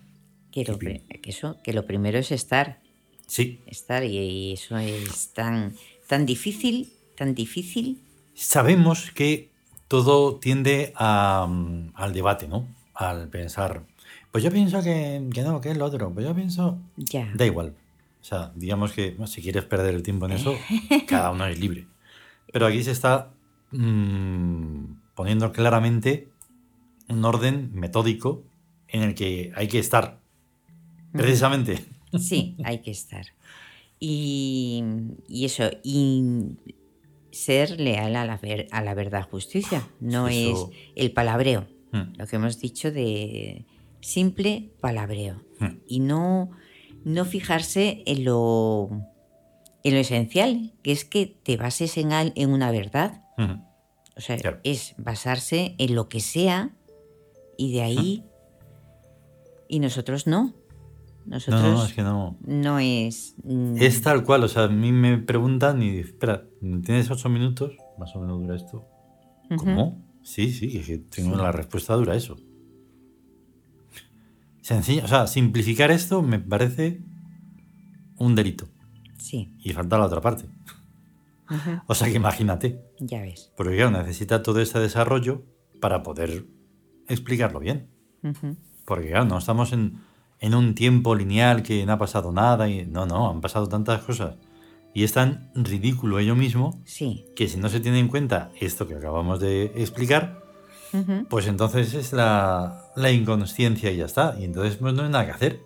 Que 0.51 0.65
lo, 0.65 0.79
eso, 1.25 1.57
que 1.63 1.73
lo 1.73 1.87
primero 1.87 2.19
es 2.19 2.33
estar. 2.33 2.81
Sí. 3.27 3.61
Estar 3.67 4.05
y 4.05 4.53
eso 4.53 4.79
es 4.79 5.33
tan, 5.33 5.75
tan 6.07 6.25
difícil, 6.25 6.93
tan 7.17 7.35
difícil. 7.35 8.01
Sabemos 8.35 9.11
que 9.11 9.51
todo 9.89 10.37
tiende 10.37 10.93
mm, 10.95 11.89
al 11.95 12.13
debate, 12.13 12.49
¿no? 12.49 12.67
Al 12.95 13.29
pensar, 13.29 13.85
pues 14.31 14.45
yo 14.45 14.51
pienso 14.51 14.83
que, 14.83 15.29
que 15.33 15.43
no, 15.43 15.61
que 15.61 15.71
es 15.71 15.77
lo 15.77 15.85
otro, 15.85 16.13
pues 16.13 16.27
yo 16.27 16.35
pienso... 16.35 16.79
Ya. 16.97 17.31
Da 17.35 17.47
igual. 17.47 17.75
O 18.21 18.25
sea, 18.25 18.53
digamos 18.55 18.93
que 18.93 19.17
si 19.27 19.43
quieres 19.43 19.65
perder 19.65 19.95
el 19.95 20.03
tiempo 20.03 20.27
en 20.27 20.33
eso, 20.33 20.55
cada 21.07 21.31
uno 21.31 21.47
es 21.47 21.59
libre. 21.59 21.87
Pero 22.53 22.67
aquí 22.67 22.83
se 22.83 22.91
está 22.91 23.31
mmm, 23.71 24.85
poniendo 25.19 25.51
claramente 25.51 26.29
un 27.09 27.25
orden 27.25 27.73
metódico 27.75 28.45
en 28.87 29.03
el 29.03 29.17
que 29.17 29.51
hay 29.57 29.67
que 29.67 29.81
estar, 29.81 30.21
precisamente. 31.11 31.85
Sí, 32.17 32.55
hay 32.63 32.83
que 32.83 32.93
estar. 32.93 33.27
Y, 33.99 34.85
eso, 35.29 35.71
y 35.83 36.57
ser 37.33 37.81
leal 37.81 38.15
a 38.15 38.27
la, 38.27 38.41
a 38.71 38.81
la 38.81 38.95
verdad 38.95 39.29
justicia, 39.29 39.89
no 39.99 40.29
es 40.29 40.57
el 40.95 41.11
palabreo, 41.11 41.67
hmm. 41.91 42.13
lo 42.17 42.27
que 42.29 42.37
hemos 42.37 42.61
dicho 42.61 42.93
de 42.93 43.65
simple 44.01 44.71
palabreo. 44.81 45.43
Hmm. 45.59 45.79
Y 45.89 45.99
no, 45.99 46.53
no 47.05 47.25
fijarse 47.25 48.05
en 48.07 48.23
lo, 48.23 48.89
en 49.83 49.95
lo 49.95 49.99
esencial, 49.99 50.75
que 50.85 50.93
es 50.93 51.05
que 51.05 51.27
te 51.27 51.57
bases 51.57 51.99
en, 51.99 52.13
en 52.13 52.51
una 52.51 52.71
verdad. 52.71 53.25
Hmm. 53.37 53.68
O 54.19 54.21
sea, 54.21 54.37
es 54.65 54.95
basarse 54.99 55.77
en 55.79 55.95
lo 55.95 56.09
que 56.09 56.19
sea 56.19 56.75
y 57.57 57.73
de 57.73 57.83
ahí. 57.83 58.25
Y 59.69 59.79
nosotros 59.79 60.27
no. 60.27 60.55
Nosotros 61.25 61.63
no, 61.63 61.73
no, 61.75 61.85
es 61.85 61.93
que 61.93 62.03
no. 62.03 62.37
No 62.45 62.79
es. 62.81 63.37
Mm, 63.45 63.77
es 63.79 64.03
tal 64.03 64.25
cual, 64.25 64.43
o 64.43 64.49
sea, 64.49 64.65
a 64.65 64.69
mí 64.69 64.91
me 64.91 65.19
preguntan 65.19 65.83
y 65.83 65.99
espera, 65.99 66.45
¿tienes 66.61 67.11
ocho 67.11 67.29
minutos? 67.29 67.77
Más 67.99 68.15
o 68.17 68.21
menos 68.21 68.41
dura 68.41 68.57
esto. 68.57 68.85
¿Cómo? 69.57 70.03
Sí, 70.23 70.53
sí, 70.53 70.69
que 70.81 70.99
tengo 70.99 71.37
la 71.37 71.53
respuesta 71.53 71.95
dura 71.95 72.17
eso. 72.17 72.37
Sencillo, 74.63 75.05
o 75.05 75.09
sea, 75.09 75.27
simplificar 75.27 75.91
esto 75.91 76.23
me 76.23 76.39
parece 76.41 77.01
un 78.17 78.35
delito. 78.35 78.69
Sí. 79.17 79.55
Y 79.61 79.73
falta 79.73 79.97
la 79.97 80.07
otra 80.07 80.21
parte. 80.21 80.47
O 81.87 81.95
sea 81.95 82.09
que 82.09 82.17
imagínate. 82.17 82.81
Ya 82.99 83.23
ves. 83.23 83.53
Porque 83.57 83.77
claro, 83.77 83.91
necesita 83.91 84.43
todo 84.43 84.61
este 84.61 84.79
desarrollo 84.79 85.43
para 85.81 86.03
poder 86.03 86.45
explicarlo 87.09 87.61
bien. 87.61 87.89
Porque 88.85 89.09
claro, 89.09 89.25
no 89.25 89.39
estamos 89.39 89.73
en, 89.73 90.01
un 90.43 90.75
tiempo 90.75 91.15
lineal 91.15 91.63
que 91.63 91.85
no 91.87 91.93
ha 91.93 91.99
pasado 91.99 92.33
nada. 92.33 92.69
y 92.69 92.87
No, 92.87 93.07
no, 93.07 93.31
han 93.31 93.41
pasado 93.41 93.69
tantas 93.69 94.03
cosas. 94.03 94.37
Y 94.95 95.05
es 95.05 95.13
tan 95.13 95.51
ridículo 95.55 96.19
ello 96.19 96.35
mismo 96.35 96.81
sí. 96.85 97.27
que 97.37 97.49
si 97.49 97.59
no 97.59 97.69
se 97.69 97.81
tiene 97.81 98.01
en 98.01 98.09
cuenta 98.09 98.51
esto 98.61 98.89
que 98.89 98.95
acabamos 98.95 99.39
de 99.39 99.67
explicar, 99.77 100.43
pues 101.29 101.47
entonces 101.47 101.95
es 101.95 102.13
la, 102.13 102.91
la, 102.97 103.11
inconsciencia 103.13 103.91
y 103.91 103.99
ya 103.99 104.07
está. 104.07 104.37
Y 104.39 104.45
entonces 104.45 104.77
pues 104.77 104.95
no 104.95 105.03
hay 105.03 105.11
nada 105.11 105.27
que 105.27 105.33
hacer. 105.33 105.61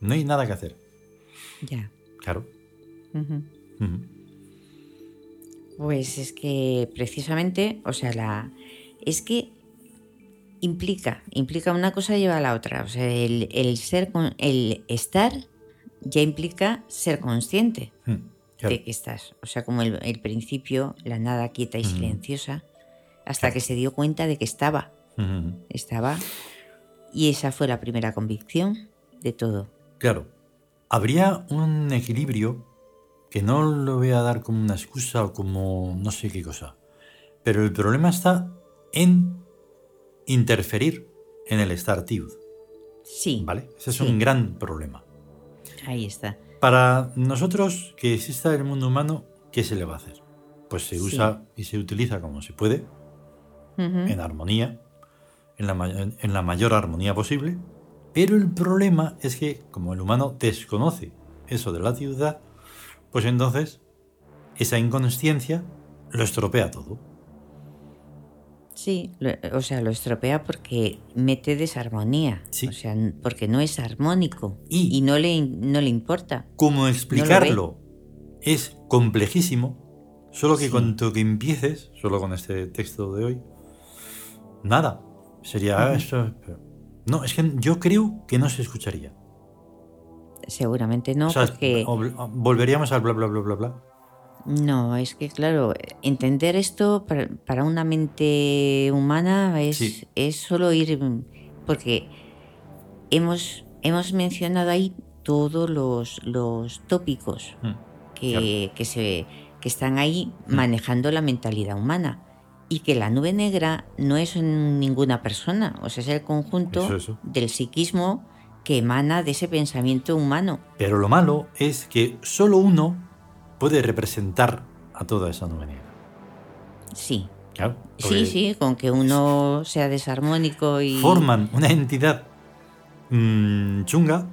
No 0.00 0.14
hay 0.14 0.24
nada 0.24 0.46
que 0.46 0.52
hacer. 0.52 0.76
Ya. 1.62 1.90
Claro. 2.18 2.44
Pues 5.80 6.18
es 6.18 6.34
que 6.34 6.90
precisamente, 6.94 7.80
o 7.86 7.94
sea, 7.94 8.12
la 8.12 8.52
es 9.06 9.22
que 9.22 9.50
implica, 10.60 11.22
implica 11.30 11.72
una 11.72 11.92
cosa 11.92 12.18
lleva 12.18 12.36
a 12.36 12.40
la 12.42 12.52
otra. 12.52 12.82
O 12.82 12.86
sea, 12.86 13.10
el, 13.10 13.78
ser 13.78 14.12
el 14.36 14.84
estar 14.88 15.32
ya 16.02 16.20
implica 16.20 16.84
ser 16.86 17.18
consciente 17.18 17.94
hmm, 18.04 18.68
de 18.68 18.84
que 18.84 18.90
estás. 18.90 19.34
O 19.42 19.46
sea, 19.46 19.64
como 19.64 19.80
el, 19.80 20.20
principio, 20.20 20.96
la 21.02 21.18
nada 21.18 21.48
quieta 21.48 21.78
y 21.78 21.84
silenciosa, 21.84 22.62
hasta 23.24 23.50
que 23.50 23.60
se 23.60 23.74
dio 23.74 23.94
cuenta 23.94 24.26
de 24.26 24.36
que 24.36 24.44
estaba. 24.44 24.92
Estaba 25.70 26.18
Y 27.14 27.30
esa 27.30 27.52
fue 27.52 27.68
la 27.68 27.80
primera 27.80 28.12
convicción 28.12 28.90
de 29.22 29.32
todo. 29.32 29.70
Claro, 29.96 30.26
habría 30.90 31.46
un 31.48 31.90
equilibrio 31.90 32.69
que 33.30 33.42
no 33.42 33.62
lo 33.62 33.96
voy 33.96 34.10
a 34.10 34.22
dar 34.22 34.42
como 34.42 34.60
una 34.60 34.74
excusa 34.74 35.24
o 35.24 35.32
como 35.32 35.96
no 35.96 36.10
sé 36.10 36.30
qué 36.30 36.42
cosa. 36.42 36.76
Pero 37.42 37.64
el 37.64 37.72
problema 37.72 38.10
está 38.10 38.52
en 38.92 39.44
interferir 40.26 41.08
en 41.46 41.60
el 41.60 41.76
Startude. 41.78 42.32
Sí. 43.04 43.42
¿Vale? 43.44 43.68
Ese 43.78 43.90
es 43.90 44.00
un 44.00 44.18
gran 44.18 44.58
problema. 44.58 45.04
Ahí 45.86 46.04
está. 46.04 46.38
Para 46.60 47.12
nosotros 47.16 47.94
que 47.96 48.14
exista 48.14 48.54
el 48.54 48.64
mundo 48.64 48.88
humano, 48.88 49.24
¿qué 49.50 49.64
se 49.64 49.76
le 49.76 49.84
va 49.84 49.94
a 49.94 49.96
hacer? 49.96 50.22
Pues 50.68 50.86
se 50.86 51.00
usa 51.00 51.44
y 51.56 51.64
se 51.64 51.78
utiliza 51.78 52.20
como 52.20 52.42
se 52.42 52.52
puede, 52.52 52.84
en 53.76 54.20
armonía, 54.20 54.80
en 55.56 55.66
la, 55.66 56.14
en 56.18 56.32
la 56.32 56.42
mayor 56.42 56.74
armonía 56.74 57.14
posible, 57.14 57.56
pero 58.12 58.36
el 58.36 58.50
problema 58.50 59.16
es 59.20 59.36
que 59.36 59.62
como 59.70 59.94
el 59.94 60.00
humano 60.00 60.36
desconoce 60.38 61.12
eso 61.48 61.72
de 61.72 61.80
la 61.80 61.94
ciudad, 61.94 62.40
pues 63.12 63.24
entonces 63.24 63.80
esa 64.56 64.78
inconsciencia 64.78 65.64
lo 66.10 66.24
estropea 66.24 66.70
todo. 66.70 66.98
Sí, 68.74 69.12
o 69.52 69.60
sea, 69.60 69.82
lo 69.82 69.90
estropea 69.90 70.42
porque 70.42 71.00
mete 71.14 71.54
desarmonía. 71.54 72.42
O 72.68 72.72
sea, 72.72 72.96
porque 73.22 73.46
no 73.46 73.60
es 73.60 73.78
armónico 73.78 74.58
y, 74.70 75.00
no, 75.02 75.18
le, 75.18 75.40
no 75.42 75.80
le 75.80 75.88
importa. 75.88 76.46
¿Cómo 76.56 76.88
explicarlo? 76.88 77.80
es 78.42 78.76
complejísimo, 78.88 80.28
solo 80.32 80.56
que 80.56 80.70
cuando 80.70 81.12
que 81.12 81.20
empieces, 81.20 81.90
solo 82.00 82.18
con 82.20 82.32
este 82.32 82.66
texto 82.66 83.14
de 83.14 83.24
hoy, 83.24 83.42
nada. 84.62 85.02
Sería 85.42 85.92
eso. 85.94 86.34
No, 87.06 87.24
es 87.24 87.34
que 87.34 87.52
yo 87.56 87.80
creo 87.80 88.24
que 88.28 88.38
no 88.38 88.50
se 88.50 88.62
escucharía. 88.62 89.14
Seguramente 90.50 91.14
no, 91.14 91.30
porque... 91.32 91.84
Volveríamos 91.86 92.92
al 92.92 93.00
bla 93.00 93.12
bla 93.12 93.26
bla 93.26 93.40
bla 93.40 93.54
bla. 93.54 93.74
No, 94.46 94.96
es 94.96 95.14
que 95.14 95.28
claro, 95.28 95.74
entender 96.02 96.56
esto 96.56 97.06
para, 97.06 97.64
una 97.64 97.84
mente 97.84 98.90
humana 98.92 99.60
es, 99.60 100.06
es 100.14 100.36
solo 100.36 100.72
ir, 100.72 100.98
porque 101.66 102.08
hemos, 103.10 103.64
hemos 103.82 104.12
mencionado 104.12 104.70
ahí 104.70 104.94
todos 105.22 105.68
los, 105.68 106.20
los 106.24 106.80
tópicos 106.86 107.56
mm, 107.62 107.72
que, 108.14 108.72
que, 108.74 108.84
se, 108.86 109.26
que 109.60 109.68
están 109.68 109.98
ahí 109.98 110.32
mm. 110.46 110.54
manejando 110.54 111.10
la 111.10 111.20
mentalidad 111.20 111.76
humana 111.76 112.24
y 112.70 112.80
que 112.80 112.94
la 112.94 113.10
nube 113.10 113.32
negra 113.32 113.84
no 113.98 114.16
es 114.16 114.36
ninguna 114.36 115.22
persona, 115.22 115.78
o 115.82 115.90
sea, 115.90 116.02
es 116.02 116.08
el 116.08 116.22
conjunto 116.22 116.88
del 117.24 117.48
psiquismo 117.50 118.24
que 118.64 118.78
emana 118.78 119.22
de 119.22 119.32
ese 119.32 119.48
pensamiento 119.48 120.16
humano. 120.16 120.60
Pero 120.78 120.98
lo 120.98 121.08
malo 121.08 121.48
es 121.58 121.86
que 121.86 122.18
solo 122.22 122.58
uno 122.58 122.96
puede 123.58 123.82
representar 123.82 124.62
a 124.94 125.06
toda 125.06 125.30
esa 125.30 125.46
negra. 125.46 125.82
Sí. 126.94 127.28
Sí, 127.98 128.26
sí, 128.26 128.56
con 128.58 128.76
que 128.76 128.90
uno 128.90 129.64
sea 129.64 129.88
desarmónico 129.88 130.80
y... 130.80 130.98
Forman 131.00 131.50
una 131.52 131.68
entidad 131.68 132.24
mm, 133.10 133.84
chunga, 133.84 134.26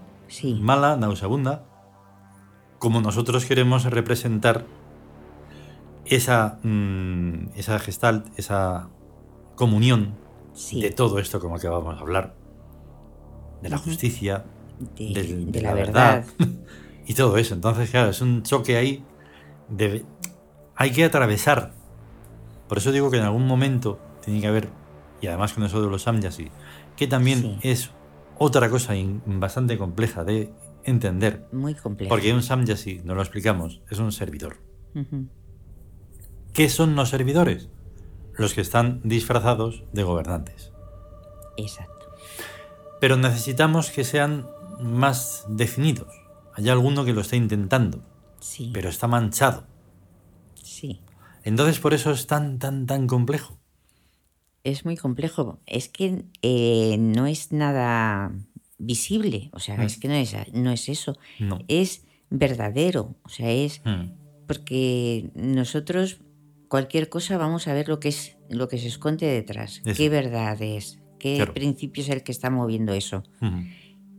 mala, 0.61 0.95
nauseabunda, 0.95 1.65
como 2.79 3.01
nosotros 3.01 3.45
queremos 3.45 3.83
representar 3.85 4.65
esa, 6.05 6.59
mm, 6.63 7.49
esa 7.55 7.79
gestalt, 7.79 8.27
esa 8.39 8.89
comunión 9.55 10.15
de 10.71 10.91
todo 10.91 11.19
esto 11.19 11.39
como 11.39 11.55
acabamos 11.55 11.95
de 11.95 12.01
hablar, 12.01 12.35
de 13.61 13.69
la 13.69 13.77
justicia, 13.77 14.45
de, 14.95 15.61
la, 15.61 15.73
verdad, 15.73 16.25
y 17.07 17.13
todo 17.13 17.37
eso. 17.37 17.55
Entonces, 17.55 17.89
claro, 17.89 18.09
es 18.09 18.21
un 18.21 18.43
choque 18.43 18.77
ahí. 18.77 19.03
De, 19.69 20.05
hay 20.75 20.91
que 20.91 21.03
atravesar. 21.03 21.73
Por 22.67 22.77
eso 22.77 22.91
digo 22.91 23.09
que 23.09 23.17
en 23.17 23.23
algún 23.23 23.47
momento 23.47 23.99
tiene 24.23 24.41
que 24.41 24.47
haber, 24.47 24.69
y 25.21 25.27
además 25.27 25.53
con 25.53 25.63
eso 25.63 25.81
de 25.81 25.89
los 25.89 26.03
Samyasi, 26.03 26.49
que 26.95 27.07
también 27.07 27.59
es 27.61 27.91
otra 28.37 28.69
cosa 28.69 28.93
bastante 29.25 29.77
compleja 29.77 30.23
de 30.23 30.51
entender. 30.83 31.47
Muy 31.51 31.75
compleja. 31.75 32.09
Porque 32.09 32.33
un 32.33 32.43
Samyasi, 32.43 33.01
no 33.03 33.15
lo 33.15 33.21
explicamos, 33.21 33.81
es 33.89 33.99
un 33.99 34.11
servidor. 34.11 34.57
¿Qué 36.53 36.69
son 36.69 36.95
los 36.95 37.09
servidores? 37.09 37.69
Los 38.33 38.53
que 38.53 38.61
están 38.61 39.01
disfrazados 39.03 39.83
de 39.93 40.03
gobernantes. 40.03 40.71
Exacto. 41.55 41.96
Pero 42.99 43.17
necesitamos 43.17 43.91
que 43.91 44.03
sean 44.03 44.47
más 44.79 45.45
definidos. 45.47 46.13
Hay 46.53 46.69
alguno 46.69 47.05
que 47.05 47.13
lo 47.13 47.21
está 47.21 47.35
intentando, 47.35 48.03
sí. 48.39 48.71
pero 48.73 48.89
está 48.89 49.07
manchado. 49.07 49.65
Sí. 50.55 51.01
Entonces 51.43 51.79
por 51.79 51.93
eso 51.93 52.11
es 52.11 52.27
tan, 52.27 52.59
tan, 52.59 52.85
tan 52.87 53.07
complejo. 53.07 53.59
Es 54.63 54.83
muy 54.83 54.97
complejo. 54.97 55.59
Es 55.65 55.87
que 55.87 56.25
eh, 56.41 56.97
no 56.99 57.27
es 57.27 57.51
nada 57.51 58.31
visible. 58.77 59.49
O 59.53 59.59
sea, 59.59 59.77
mm. 59.77 59.81
es 59.81 59.97
que 59.99 60.07
no 60.07 60.15
es, 60.15 60.35
no 60.53 60.71
es 60.71 60.89
eso. 60.89 61.17
No. 61.39 61.59
Es 61.67 62.05
verdadero. 62.29 63.15
O 63.23 63.29
sea, 63.29 63.51
es 63.51 63.81
mm. 63.85 64.45
porque 64.47 65.31
nosotros 65.35 66.19
cualquier 66.67 67.09
cosa 67.09 67.37
vamos 67.37 67.67
a 67.67 67.73
ver 67.73 67.87
lo 67.87 67.99
que 67.99 68.09
es 68.09 68.37
lo 68.49 68.67
que 68.67 68.77
se 68.77 68.87
esconde 68.87 69.25
detrás, 69.25 69.81
qué 69.95 70.09
verdad 70.09 70.61
es, 70.61 70.99
qué 71.17 71.45
principio 71.53 72.03
es 72.03 72.09
el 72.09 72.23
que 72.23 72.31
está 72.31 72.49
moviendo 72.49 72.93
eso. 72.93 73.23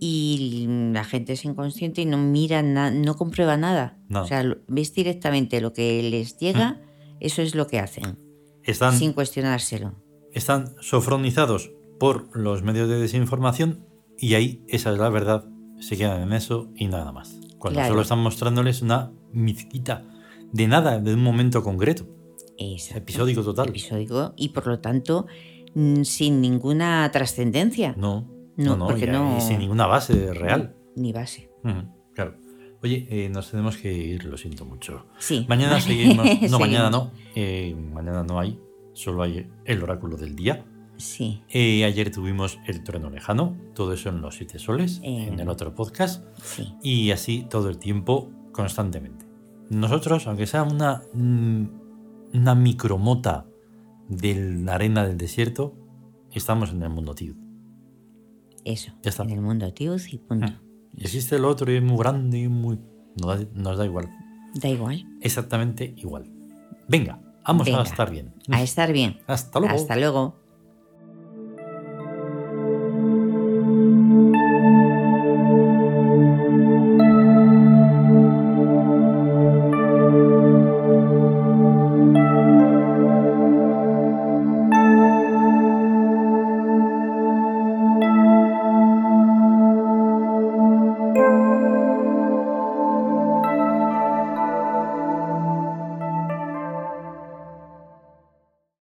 Y 0.01 0.67
la 0.93 1.05
gente 1.05 1.33
es 1.33 1.45
inconsciente 1.45 2.03
y 2.03 2.07
no 2.07 2.19
mira, 2.19 2.63
no 2.63 3.17
comprueba 3.17 3.57
nada. 3.57 3.99
O 4.15 4.25
sea, 4.27 4.45
ves 4.69 4.95
directamente 4.95 5.61
lo 5.61 5.73
que 5.73 6.03
les 6.03 6.39
llega, 6.39 6.81
eso 7.21 7.43
es 7.43 7.55
lo 7.55 7.67
que 7.67 7.79
hacen. 7.79 8.19
Están, 8.63 8.97
sin 8.97 9.13
cuestionárselo. 9.13 9.95
Están 10.33 10.75
sofronizados 10.81 11.71
por 11.99 12.37
los 12.37 12.63
medios 12.63 12.89
de 12.89 13.01
desinformación 13.01 13.87
y 14.19 14.35
ahí 14.35 14.63
esa 14.69 14.93
es 14.93 14.99
la 14.99 15.09
verdad, 15.09 15.49
se 15.81 15.97
quedan 15.97 16.23
en 16.23 16.33
eso 16.33 16.71
y 16.77 16.87
nada 16.87 17.13
más. 17.13 17.41
Cuando 17.59 17.85
solo 17.87 18.03
están 18.03 18.21
mostrándoles 18.21 18.83
una 18.83 19.11
mizquita 19.33 20.05
de 20.53 20.69
nada, 20.69 21.01
de 21.01 21.15
un 21.15 21.23
momento 21.23 21.63
concreto. 21.63 22.07
Episódico 22.59 23.43
total. 23.43 23.69
Episódico 23.69 24.35
y 24.37 24.49
por 24.49 24.67
lo 24.67 24.81
tanto 24.81 25.27
sin 26.03 26.41
ninguna 26.41 27.11
trascendencia. 27.11 27.95
No, 27.97 28.29
no, 28.57 28.77
no, 28.77 28.87
porque 28.87 29.07
no... 29.07 29.41
sin 29.41 29.59
ninguna 29.59 29.87
base 29.87 30.33
real. 30.35 30.75
Ni, 30.97 31.13
base. 31.13 31.51
claro. 32.15 32.37
Oye, 32.83 33.07
eh, 33.11 33.29
nos 33.29 33.51
tenemos 33.51 33.77
que 33.77 33.93
ir, 33.93 34.25
lo 34.25 34.37
siento 34.37 34.65
mucho. 34.65 35.07
Sí. 35.19 35.47
Mañana 35.49 35.81
seguimos. 35.81 36.27
No, 36.51 36.59
mañana 36.59 36.91
no. 36.91 37.13
Eh, 37.35 37.75
mañana 37.75 38.23
no 38.23 38.39
hay. 38.39 38.59
Solo 38.93 39.23
hay 39.23 39.49
el 39.65 39.83
oráculo 39.83 40.17
del 40.17 40.35
día. 40.35 40.65
Sí. 40.97 41.43
Eh, 41.49 41.85
ayer 41.85 42.11
tuvimos 42.11 42.59
el 42.67 42.83
trueno 42.83 43.11
lejano. 43.11 43.57
Todo 43.75 43.93
eso 43.93 44.09
en 44.09 44.21
los 44.21 44.37
siete 44.37 44.59
soles, 44.59 45.01
en 45.03 45.39
el 45.39 45.49
otro 45.49 45.75
podcast. 45.75 46.25
Sí. 46.43 46.75
Y 46.83 47.11
así 47.13 47.47
todo 47.49 47.69
el 47.69 47.79
tiempo, 47.79 48.31
constantemente. 48.53 49.27
Nosotros, 49.71 50.27
aunque 50.27 50.47
sea 50.47 50.63
una 50.63 51.03
mm, 51.13 51.67
una 52.33 52.55
micromota 52.55 53.47
de 54.09 54.35
la 54.65 54.75
arena 54.75 55.07
del 55.07 55.19
desierto, 55.19 55.77
estamos 56.33 56.71
en 56.71 56.83
el 56.83 56.91
mundo 56.91 57.15
Tiud. 57.15 57.37
Eso, 58.65 58.93
ya 59.03 59.11
está. 59.11 59.23
en 59.23 59.31
el 59.31 59.41
mundo 59.41 59.73
Tiud 59.73 60.01
y 60.11 60.19
punto. 60.19 60.47
Ah, 60.49 60.61
y 60.95 61.03
existe 61.03 61.37
el 61.37 61.45
otro 61.45 61.71
y 61.73 61.77
es 61.77 61.83
muy 61.83 61.99
grande 61.99 62.39
y 62.39 62.49
muy... 62.49 62.79
Nos 63.17 63.79
da, 63.79 63.85
igual. 63.85 64.09
Da 64.55 64.69
igual. 64.69 65.05
Exactamente 65.21 65.95
igual. 65.97 66.31
Venga, 66.89 67.21
vamos 67.47 67.69
a 67.69 67.83
estar 67.83 68.11
bien. 68.11 68.35
A 68.51 68.63
estar 68.63 68.93
bien. 68.93 69.19
Hasta 69.27 69.59
luego. 69.59 69.75
Hasta 69.75 69.97
luego. 69.97 70.48